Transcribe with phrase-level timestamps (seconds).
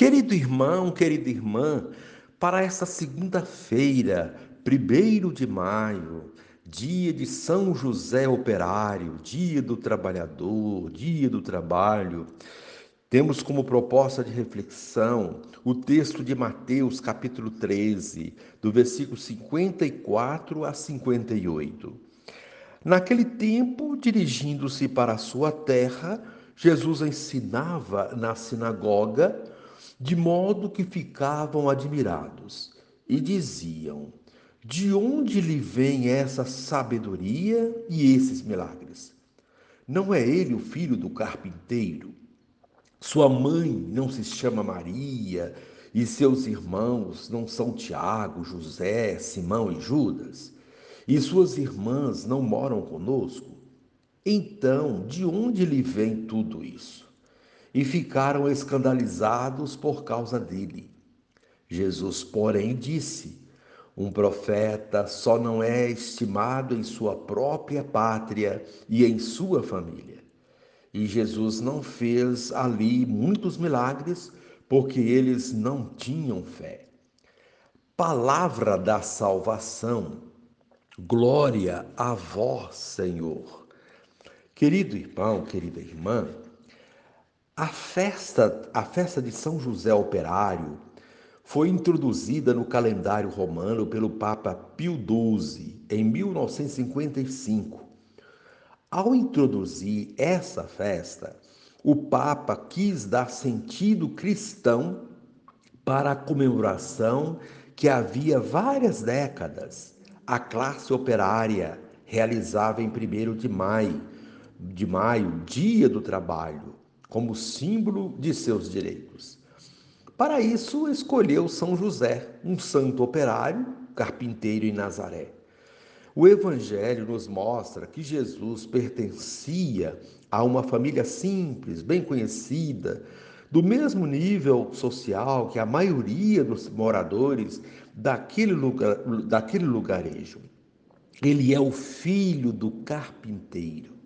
[0.00, 1.88] Querido irmão, querida irmã,
[2.38, 4.34] para esta segunda-feira,
[4.64, 6.32] primeiro de maio,
[6.64, 12.26] dia de São José Operário, dia do trabalhador, dia do trabalho,
[13.10, 18.32] temos como proposta de reflexão o texto de Mateus, capítulo 13,
[18.62, 21.94] do versículo 54 a 58.
[22.82, 26.22] Naquele tempo, dirigindo-se para a sua terra,
[26.56, 29.59] Jesus ensinava na sinagoga,
[30.00, 32.72] de modo que ficavam admirados
[33.06, 34.10] e diziam:
[34.64, 39.14] De onde lhe vem essa sabedoria e esses milagres?
[39.86, 42.14] Não é ele o filho do carpinteiro?
[42.98, 45.54] Sua mãe não se chama Maria
[45.92, 50.54] e seus irmãos não são Tiago, José, Simão e Judas?
[51.06, 53.50] E suas irmãs não moram conosco?
[54.24, 57.09] Então, de onde lhe vem tudo isso?
[57.72, 60.90] E ficaram escandalizados por causa dele.
[61.68, 63.40] Jesus, porém, disse:
[63.96, 70.18] Um profeta só não é estimado em sua própria pátria e em sua família.
[70.92, 74.32] E Jesus não fez ali muitos milagres
[74.68, 76.88] porque eles não tinham fé.
[77.96, 80.22] Palavra da salvação.
[80.98, 83.68] Glória a vós, Senhor.
[84.54, 86.28] Querido irmão, querida irmã,
[87.60, 90.78] a festa, a festa de São José Operário
[91.44, 97.84] foi introduzida no calendário romano pelo Papa Pio XII em 1955
[98.90, 101.36] ao introduzir essa festa,
[101.84, 105.08] o Papa quis dar sentido cristão
[105.84, 107.40] para a comemoração
[107.76, 109.98] que havia várias décadas.
[110.26, 114.00] A classe operária realizava em 1 de maio,
[114.58, 116.79] de maio, dia do trabalho,
[117.10, 119.38] como símbolo de seus direitos.
[120.16, 125.32] Para isso, escolheu São José, um santo operário, carpinteiro em Nazaré.
[126.14, 129.98] O Evangelho nos mostra que Jesus pertencia
[130.30, 133.02] a uma família simples, bem conhecida,
[133.50, 137.60] do mesmo nível social que a maioria dos moradores
[137.92, 138.96] daquele, lugar,
[139.26, 140.38] daquele lugarejo.
[141.22, 143.99] Ele é o filho do carpinteiro.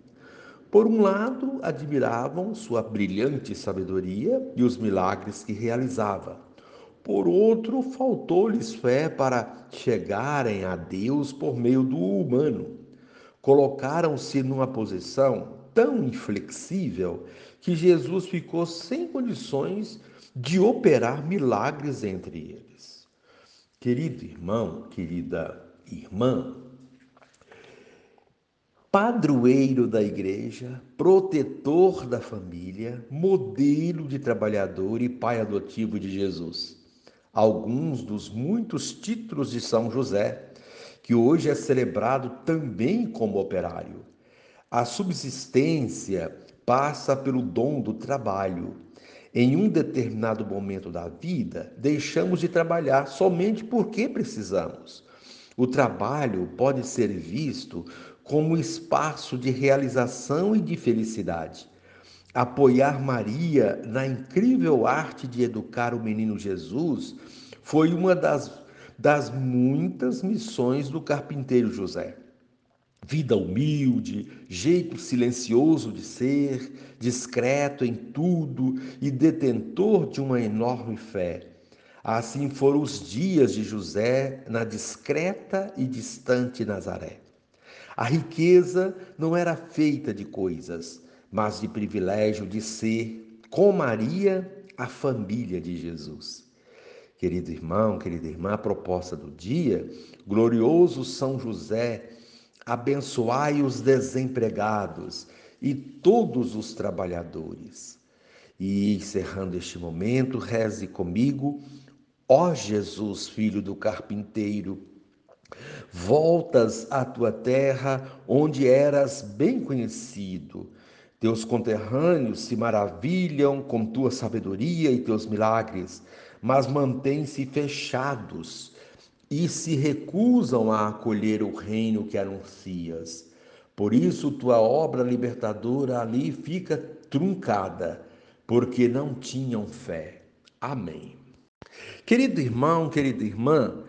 [0.75, 6.37] Por um lado, admiravam sua brilhante sabedoria e os milagres que realizava.
[7.01, 12.77] Por outro, faltou-lhes fé para chegarem a Deus por meio do humano.
[13.41, 17.23] Colocaram-se numa posição tão inflexível
[17.61, 20.01] que Jesus ficou sem condições
[20.35, 23.07] de operar milagres entre eles.
[23.79, 25.57] Querido irmão, querida
[25.89, 26.53] irmã,
[28.95, 36.77] padroeiro da igreja, protetor da família, modelo de trabalhador e pai adotivo de Jesus
[37.33, 40.53] alguns dos muitos títulos de São José,
[41.03, 44.05] que hoje é celebrado também como operário.
[44.71, 46.33] A subsistência
[46.65, 48.77] passa pelo dom do trabalho.
[49.33, 55.03] Em um determinado momento da vida, deixamos de trabalhar somente porque precisamos.
[55.57, 57.85] O trabalho pode ser visto
[58.25, 61.69] como espaço de realização e de felicidade.
[62.33, 67.15] Apoiar Maria na incrível arte de educar o menino Jesus
[67.61, 68.51] foi uma das,
[68.97, 72.17] das muitas missões do carpinteiro José.
[73.07, 81.47] Vida humilde, jeito silencioso de ser, discreto em tudo e detentor de uma enorme fé.
[82.03, 87.24] Assim foram os dias de José na discreta e distante Nazaré.
[87.95, 91.01] A riqueza não era feita de coisas,
[91.31, 96.45] mas de privilégio de ser, com Maria, a família de Jesus.
[97.17, 99.89] Querido irmão, querida irmã, a proposta do dia,
[100.27, 102.09] glorioso São José,
[102.65, 105.27] abençoai os desempregados
[105.61, 107.97] e todos os trabalhadores.
[108.59, 111.61] E encerrando este momento, reze comigo,
[112.27, 114.94] ó Jesus, filho do carpinteiro,
[115.91, 120.69] voltas à tua terra onde eras bem conhecido
[121.25, 126.03] Teus conterrâneos se maravilham com tua sabedoria e teus milagres,
[126.41, 128.73] mas mantêm-se fechados
[129.31, 133.25] e se recusam a acolher o reino que anuncias.
[133.75, 136.77] Por isso, tua obra libertadora ali fica
[137.09, 138.05] truncada,
[138.45, 140.21] porque não tinham fé.
[140.61, 141.15] Amém.
[142.05, 143.83] Querido irmão, querida irmã,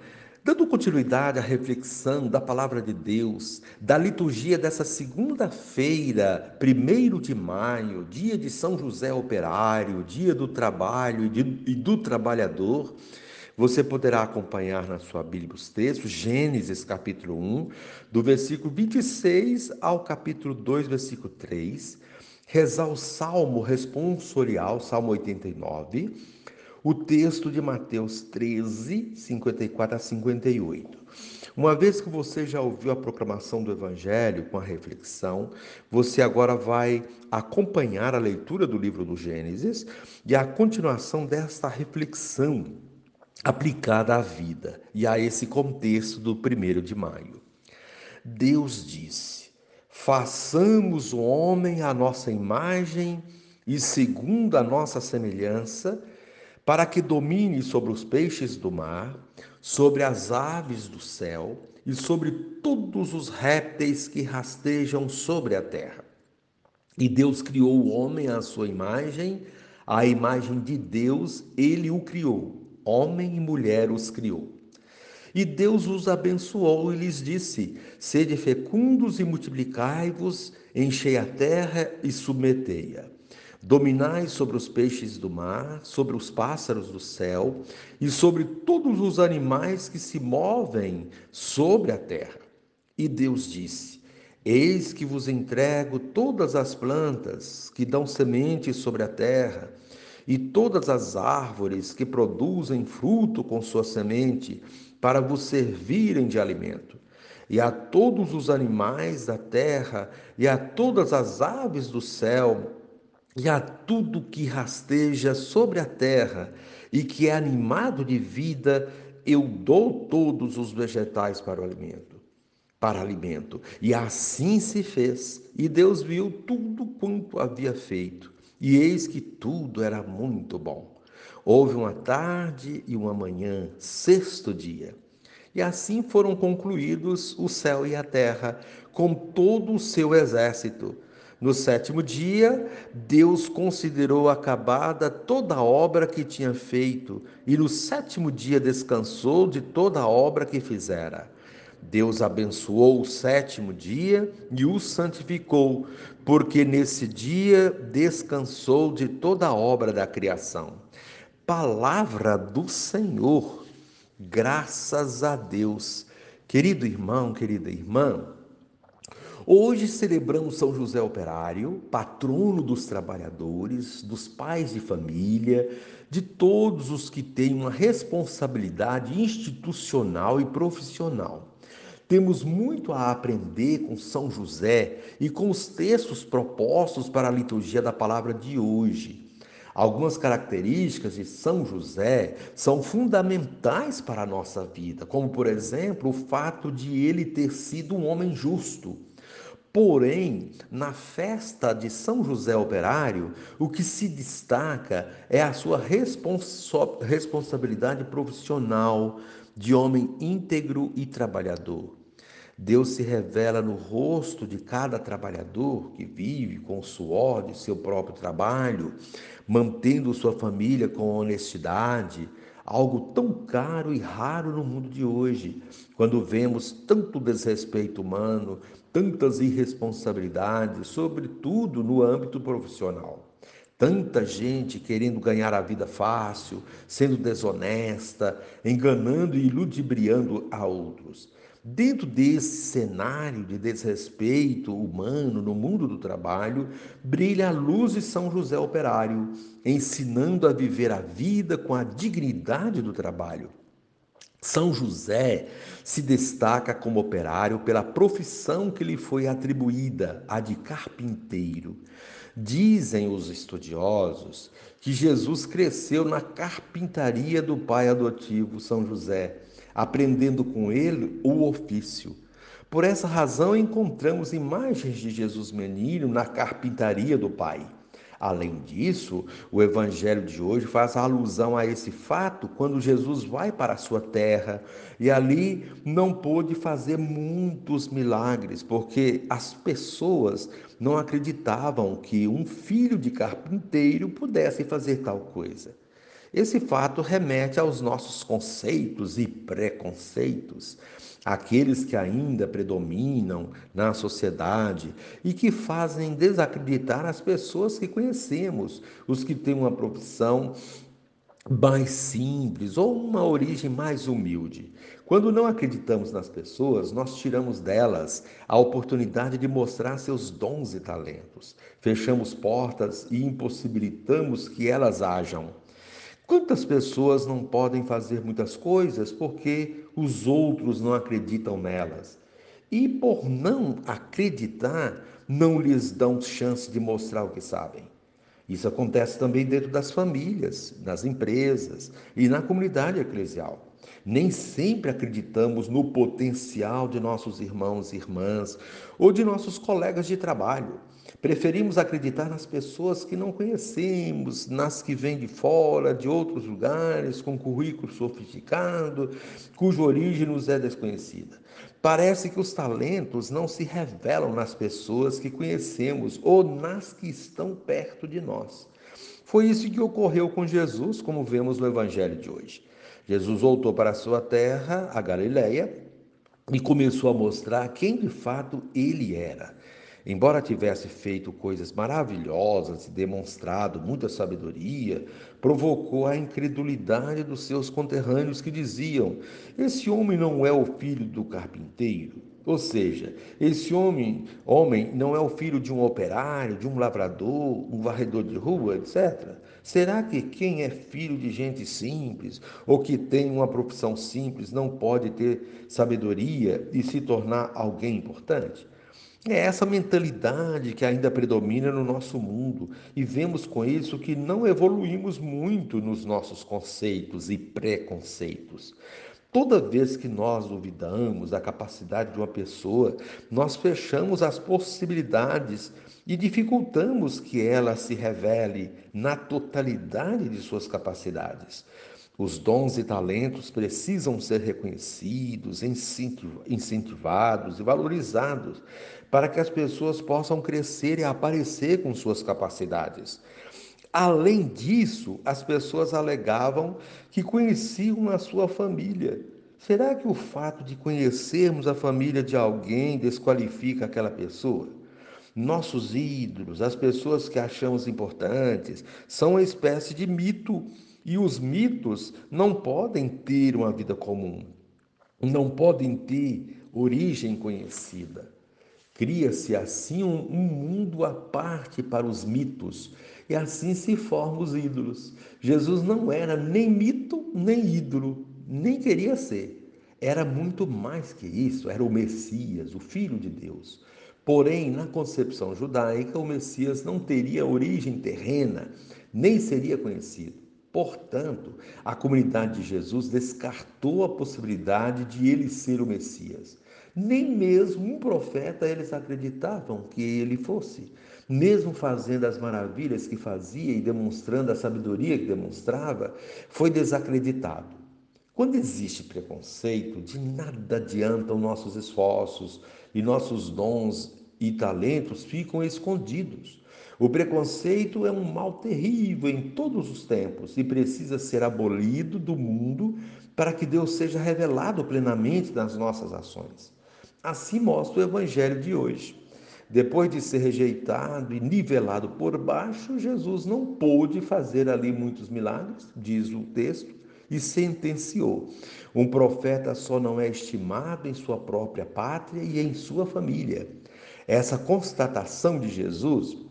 [0.46, 8.06] Dando continuidade à reflexão da palavra de Deus, da liturgia dessa segunda-feira, 1 de maio,
[8.08, 12.94] dia de São José Operário, dia do trabalho e, de, e do trabalhador,
[13.56, 17.68] você poderá acompanhar na sua Bíblia os textos, Gênesis capítulo 1,
[18.12, 21.98] do versículo 26 ao capítulo 2, versículo 3,
[22.46, 26.35] rezar o salmo responsorial, Salmo 89
[26.88, 30.96] o texto de Mateus 13, 54 a 58.
[31.56, 35.50] Uma vez que você já ouviu a proclamação do Evangelho com a reflexão,
[35.90, 39.84] você agora vai acompanhar a leitura do livro do Gênesis
[40.24, 42.64] e a continuação desta reflexão
[43.42, 47.42] aplicada à vida e a esse contexto do primeiro de maio.
[48.24, 49.50] Deus disse:
[49.90, 53.24] façamos o homem à nossa imagem
[53.66, 56.00] e segundo a nossa semelhança
[56.66, 59.16] para que domine sobre os peixes do mar,
[59.60, 66.04] sobre as aves do céu e sobre todos os répteis que rastejam sobre a terra.
[66.98, 69.42] E Deus criou o homem à sua imagem,
[69.86, 74.52] à imagem de Deus ele o criou, homem e mulher os criou.
[75.32, 82.10] E Deus os abençoou e lhes disse: Sede fecundos e multiplicai-vos, enchei a terra e
[82.10, 83.15] submetei-a.
[83.62, 87.62] Dominai sobre os peixes do mar, sobre os pássaros do céu
[88.00, 92.40] e sobre todos os animais que se movem sobre a terra.
[92.96, 94.00] E Deus disse:
[94.44, 99.70] Eis que vos entrego todas as plantas que dão semente sobre a terra,
[100.26, 104.62] e todas as árvores que produzem fruto com sua semente,
[105.00, 106.96] para vos servirem de alimento.
[107.48, 112.75] E a todos os animais da terra, e a todas as aves do céu,
[113.36, 116.52] e a tudo que rasteja sobre a terra
[116.90, 118.90] e que é animado de vida,
[119.26, 122.16] eu dou todos os vegetais para o alimento,
[122.80, 123.60] para alimento.
[123.82, 125.42] E assim se fez.
[125.54, 130.96] E Deus viu tudo quanto havia feito, e eis que tudo era muito bom.
[131.44, 134.96] Houve uma tarde e uma manhã, sexto dia.
[135.54, 138.60] E assim foram concluídos o céu e a terra,
[138.92, 140.96] com todo o seu exército.
[141.38, 148.32] No sétimo dia, Deus considerou acabada toda a obra que tinha feito, e no sétimo
[148.32, 151.30] dia descansou de toda a obra que fizera.
[151.82, 155.86] Deus abençoou o sétimo dia e o santificou,
[156.24, 160.74] porque nesse dia descansou de toda a obra da criação.
[161.46, 163.64] Palavra do Senhor,
[164.18, 166.06] graças a Deus.
[166.48, 168.35] Querido irmão, querida irmã,
[169.48, 175.70] Hoje celebramos São José Operário, patrono dos trabalhadores, dos pais de família,
[176.10, 181.46] de todos os que têm uma responsabilidade institucional e profissional.
[182.08, 187.80] Temos muito a aprender com São José e com os textos propostos para a liturgia
[187.80, 189.30] da palavra de hoje.
[189.72, 196.12] Algumas características de São José são fundamentais para a nossa vida, como, por exemplo, o
[196.12, 198.96] fato de ele ter sido um homem justo.
[199.76, 208.04] Porém, na festa de São José Operário, o que se destaca é a sua responsabilidade
[208.04, 209.20] profissional
[209.54, 211.94] de homem íntegro e trabalhador.
[212.56, 217.76] Deus se revela no rosto de cada trabalhador que vive com o suor de seu
[217.76, 218.94] próprio trabalho,
[219.46, 222.30] mantendo sua família com honestidade,
[222.64, 225.62] algo tão caro e raro no mundo de hoje,
[225.96, 228.60] quando vemos tanto desrespeito humano,
[228.92, 233.26] tantas irresponsabilidades, sobretudo no âmbito profissional.
[233.78, 241.28] Tanta gente querendo ganhar a vida fácil, sendo desonesta, enganando e ludibriando a outros.
[241.62, 246.68] Dentro desse cenário de desrespeito humano no mundo do trabalho,
[247.02, 249.32] brilha a luz de São José Operário,
[249.64, 253.50] ensinando a viver a vida com a dignidade do trabalho.
[254.46, 255.48] São José
[255.82, 261.76] se destaca como operário pela profissão que lhe foi atribuída, a de carpinteiro.
[262.36, 264.50] Dizem os estudiosos
[264.80, 269.42] que Jesus cresceu na carpintaria do pai adotivo São José
[269.76, 272.16] aprendendo com ele o ofício.
[272.70, 277.66] Por essa razão, encontramos imagens de Jesus menino na carpintaria do Pai.
[278.18, 283.74] Além disso, o evangelho de hoje faz alusão a esse fato quando Jesus vai para
[283.74, 284.62] a sua terra
[284.98, 290.48] e ali não pôde fazer muitos milagres, porque as pessoas
[290.80, 295.74] não acreditavam que um filho de carpinteiro pudesse fazer tal coisa.
[296.36, 300.76] Esse fato remete aos nossos conceitos e preconceitos,
[301.24, 309.24] aqueles que ainda predominam na sociedade e que fazem desacreditar as pessoas que conhecemos, os
[309.24, 310.52] que têm uma profissão
[311.48, 314.74] mais simples ou uma origem mais humilde.
[315.06, 320.80] Quando não acreditamos nas pessoas, nós tiramos delas a oportunidade de mostrar seus dons e
[320.80, 321.56] talentos.
[321.80, 325.64] Fechamos portas e impossibilitamos que elas hajam.
[326.26, 332.18] Quantas pessoas não podem fazer muitas coisas porque os outros não acreditam nelas?
[332.70, 337.84] E por não acreditar, não lhes dão chance de mostrar o que sabem.
[338.48, 343.72] Isso acontece também dentro das famílias, nas empresas e na comunidade eclesial.
[344.04, 348.58] Nem sempre acreditamos no potencial de nossos irmãos e irmãs
[348.98, 350.80] ou de nossos colegas de trabalho.
[351.20, 357.22] Preferimos acreditar nas pessoas que não conhecemos, nas que vêm de fora, de outros lugares,
[357.22, 359.10] com currículo sofisticado,
[359.56, 361.38] cuja origem nos é desconhecida.
[361.80, 367.54] Parece que os talentos não se revelam nas pessoas que conhecemos ou nas que estão
[367.54, 368.68] perto de nós.
[369.24, 372.64] Foi isso que ocorreu com Jesus, como vemos no Evangelho de hoje.
[373.08, 375.86] Jesus voltou para a sua terra, a Galileia,
[376.52, 379.55] e começou a mostrar quem de fato ele era.
[380.08, 385.04] Embora tivesse feito coisas maravilhosas e demonstrado muita sabedoria,
[385.40, 389.16] provocou a incredulidade dos seus conterrâneos que diziam:
[389.58, 392.22] Esse homem não é o filho do carpinteiro.
[392.44, 397.66] Ou seja, esse homem, homem não é o filho de um operário, de um lavrador,
[397.74, 399.34] um varredor de rua, etc.
[399.60, 404.68] Será que quem é filho de gente simples ou que tem uma profissão simples não
[404.68, 408.64] pode ter sabedoria e se tornar alguém importante?
[409.28, 414.46] É essa mentalidade que ainda predomina no nosso mundo e vemos com isso que não
[414.46, 418.72] evoluímos muito nos nossos conceitos e preconceitos.
[419.32, 422.96] Toda vez que nós duvidamos da capacidade de uma pessoa,
[423.28, 425.72] nós fechamos as possibilidades
[426.06, 431.64] e dificultamos que ela se revele na totalidade de suas capacidades.
[432.18, 438.62] Os dons e talentos precisam ser reconhecidos, incentivados e valorizados
[439.10, 443.20] para que as pessoas possam crescer e aparecer com suas capacidades.
[443.92, 446.78] Além disso, as pessoas alegavam
[447.10, 449.20] que conheciam a sua família.
[449.58, 454.68] Será que o fato de conhecermos a família de alguém desqualifica aquela pessoa?
[455.34, 460.64] Nossos ídolos, as pessoas que achamos importantes, são uma espécie de mito
[461.06, 464.44] e os mitos não podem ter uma vida comum,
[465.22, 468.34] não podem ter origem conhecida.
[468.92, 472.92] Cria-se assim um, um, mundo à parte para os mitos,
[473.28, 475.14] e assim se formam os ídolos.
[475.40, 479.70] Jesus não era nem mito, nem ídolo, nem queria ser.
[480.00, 483.84] Era muito mais que isso, era o Messias, o Filho de Deus.
[484.24, 488.72] Porém, na concepção judaica, o Messias não teria origem terrena,
[489.14, 490.45] nem seria conhecido.
[490.76, 496.58] Portanto, a comunidade de Jesus descartou a possibilidade de ele ser o Messias.
[496.94, 500.92] Nem mesmo um profeta eles acreditavam que ele fosse.
[501.26, 506.14] Mesmo fazendo as maravilhas que fazia e demonstrando a sabedoria que demonstrava,
[506.50, 507.74] foi desacreditado.
[508.34, 512.60] Quando existe preconceito, de nada adiantam nossos esforços
[512.94, 516.62] e nossos dons e talentos ficam escondidos.
[516.98, 522.34] O preconceito é um mal terrível em todos os tempos e precisa ser abolido do
[522.34, 522.98] mundo
[523.34, 526.72] para que Deus seja revelado plenamente nas nossas ações.
[527.22, 529.20] Assim mostra o evangelho de hoje.
[529.68, 535.92] Depois de ser rejeitado e nivelado por baixo, Jesus não pôde fazer ali muitos milagres,
[535.96, 536.94] diz o texto,
[537.28, 538.48] e sentenciou:
[538.94, 543.68] Um profeta só não é estimado em sua própria pátria e em sua família.
[544.28, 546.45] Essa constatação de Jesus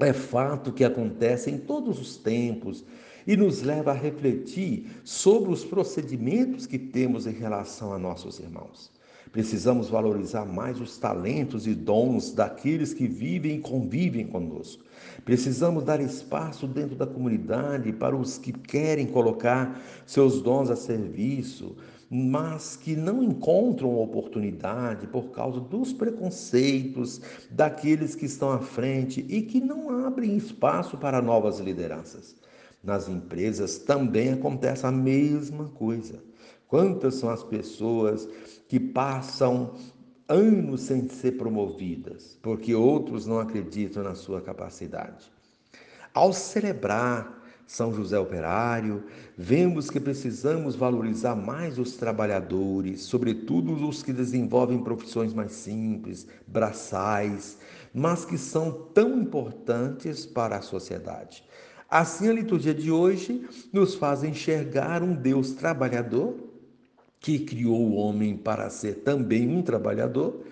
[0.00, 2.84] é fato que acontece em todos os tempos
[3.26, 8.90] e nos leva a refletir sobre os procedimentos que temos em relação a nossos irmãos.
[9.30, 14.84] Precisamos valorizar mais os talentos e dons daqueles que vivem e convivem conosco.
[15.24, 21.74] Precisamos dar espaço dentro da comunidade para os que querem colocar seus dons a serviço,
[22.14, 29.40] mas que não encontram oportunidade por causa dos preconceitos daqueles que estão à frente e
[29.40, 32.36] que não abrem espaço para novas lideranças.
[32.84, 36.22] Nas empresas também acontece a mesma coisa.
[36.68, 38.28] Quantas são as pessoas
[38.68, 39.72] que passam
[40.28, 45.32] anos sem ser promovidas, porque outros não acreditam na sua capacidade?
[46.12, 49.04] Ao celebrar São José Operário,
[49.36, 57.58] vemos que precisamos valorizar mais os trabalhadores, sobretudo os que desenvolvem profissões mais simples, braçais,
[57.94, 61.44] mas que são tão importantes para a sociedade.
[61.88, 66.34] Assim, a liturgia de hoje nos faz enxergar um Deus trabalhador
[67.20, 70.42] que criou o homem para ser também um trabalhador,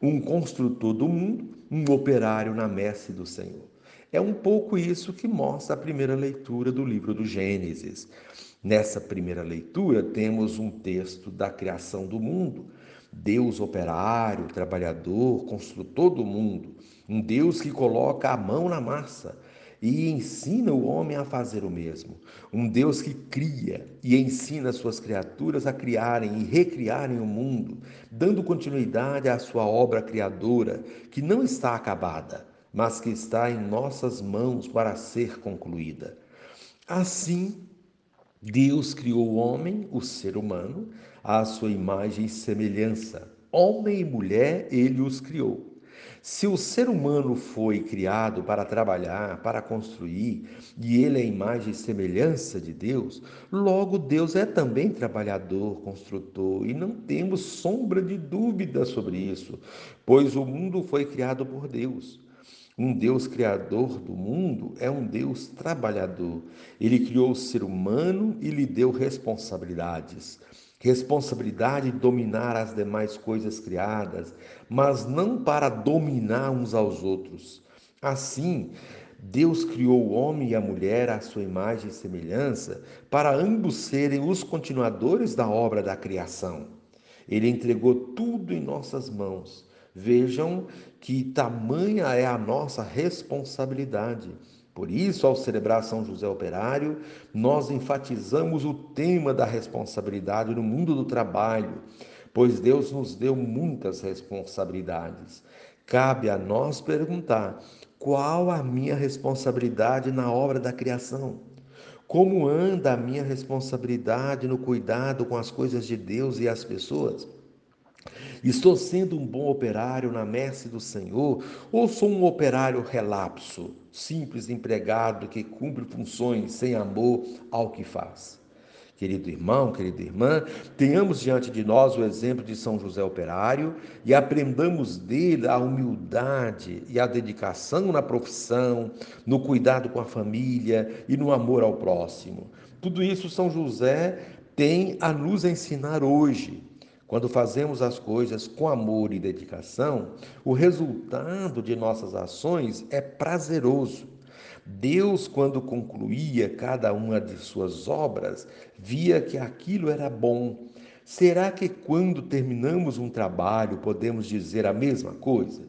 [0.00, 3.66] um construtor do mundo, um operário na messe do Senhor.
[4.10, 8.08] É um pouco isso que mostra a primeira leitura do livro do Gênesis.
[8.64, 12.70] Nessa primeira leitura, temos um texto da criação do mundo.
[13.12, 16.74] Deus operário, trabalhador, construtor do mundo.
[17.06, 19.38] Um Deus que coloca a mão na massa
[19.80, 22.16] e ensina o homem a fazer o mesmo.
[22.50, 27.76] Um Deus que cria e ensina suas criaturas a criarem e recriarem o mundo,
[28.10, 34.20] dando continuidade à sua obra criadora, que não está acabada mas que está em nossas
[34.20, 36.16] mãos para ser concluída.
[36.86, 37.68] Assim,
[38.40, 40.88] Deus criou o homem, o ser humano,
[41.22, 43.30] à sua imagem e semelhança.
[43.50, 45.78] Homem e mulher, ele os criou.
[46.22, 50.46] Se o ser humano foi criado para trabalhar, para construir,
[50.80, 56.66] e ele é a imagem e semelhança de Deus, logo Deus é também trabalhador, construtor,
[56.66, 59.58] e não temos sombra de dúvida sobre isso,
[60.04, 62.20] pois o mundo foi criado por Deus.
[62.78, 66.40] Um Deus criador do mundo é um Deus trabalhador.
[66.80, 70.38] Ele criou o ser humano e lhe deu responsabilidades.
[70.78, 74.32] Responsabilidade de dominar as demais coisas criadas,
[74.68, 77.60] mas não para dominar uns aos outros.
[78.00, 78.70] Assim,
[79.18, 84.20] Deus criou o homem e a mulher à sua imagem e semelhança para ambos serem
[84.20, 86.68] os continuadores da obra da criação.
[87.28, 89.67] Ele entregou tudo em nossas mãos
[89.98, 90.68] Vejam
[91.00, 94.30] que tamanha é a nossa responsabilidade.
[94.72, 97.00] Por isso, ao celebrar São José Operário,
[97.34, 101.82] nós enfatizamos o tema da responsabilidade no mundo do trabalho,
[102.32, 105.42] pois Deus nos deu muitas responsabilidades.
[105.84, 107.58] Cabe a nós perguntar:
[107.98, 111.40] qual a minha responsabilidade na obra da criação?
[112.06, 117.26] Como anda a minha responsabilidade no cuidado com as coisas de Deus e as pessoas?
[118.42, 124.48] Estou sendo um bom operário na messe do Senhor ou sou um operário relapso, simples
[124.48, 128.38] empregado que cumpre funções sem amor ao que faz?
[128.98, 130.44] Querido irmão, querida irmã,
[130.76, 136.82] tenhamos diante de nós o exemplo de São José Operário e aprendamos dele a humildade
[136.88, 138.90] e a dedicação na profissão,
[139.24, 142.50] no cuidado com a família e no amor ao próximo.
[142.80, 144.18] Tudo isso São José
[144.56, 146.60] tem a nos ensinar hoje.
[147.08, 150.10] Quando fazemos as coisas com amor e dedicação,
[150.44, 154.06] o resultado de nossas ações é prazeroso.
[154.66, 158.46] Deus, quando concluía cada uma de suas obras,
[158.78, 160.66] via que aquilo era bom.
[161.02, 165.62] Será que quando terminamos um trabalho podemos dizer a mesma coisa?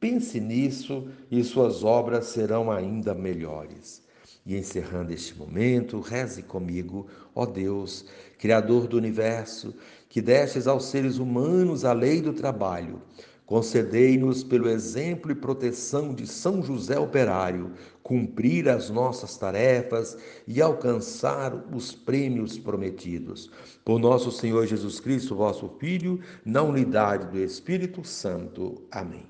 [0.00, 4.02] Pense nisso e suas obras serão ainda melhores.
[4.46, 8.06] E encerrando este momento, reze comigo, ó Deus,
[8.38, 9.74] Criador do universo,
[10.08, 13.02] que destes aos seres humanos a lei do trabalho.
[13.48, 21.54] Concedei-nos, pelo exemplo e proteção de São José Operário, cumprir as nossas tarefas e alcançar
[21.74, 23.50] os prêmios prometidos.
[23.82, 28.82] Por nosso Senhor Jesus Cristo, vosso Filho, na unidade do Espírito Santo.
[28.90, 29.26] Amém.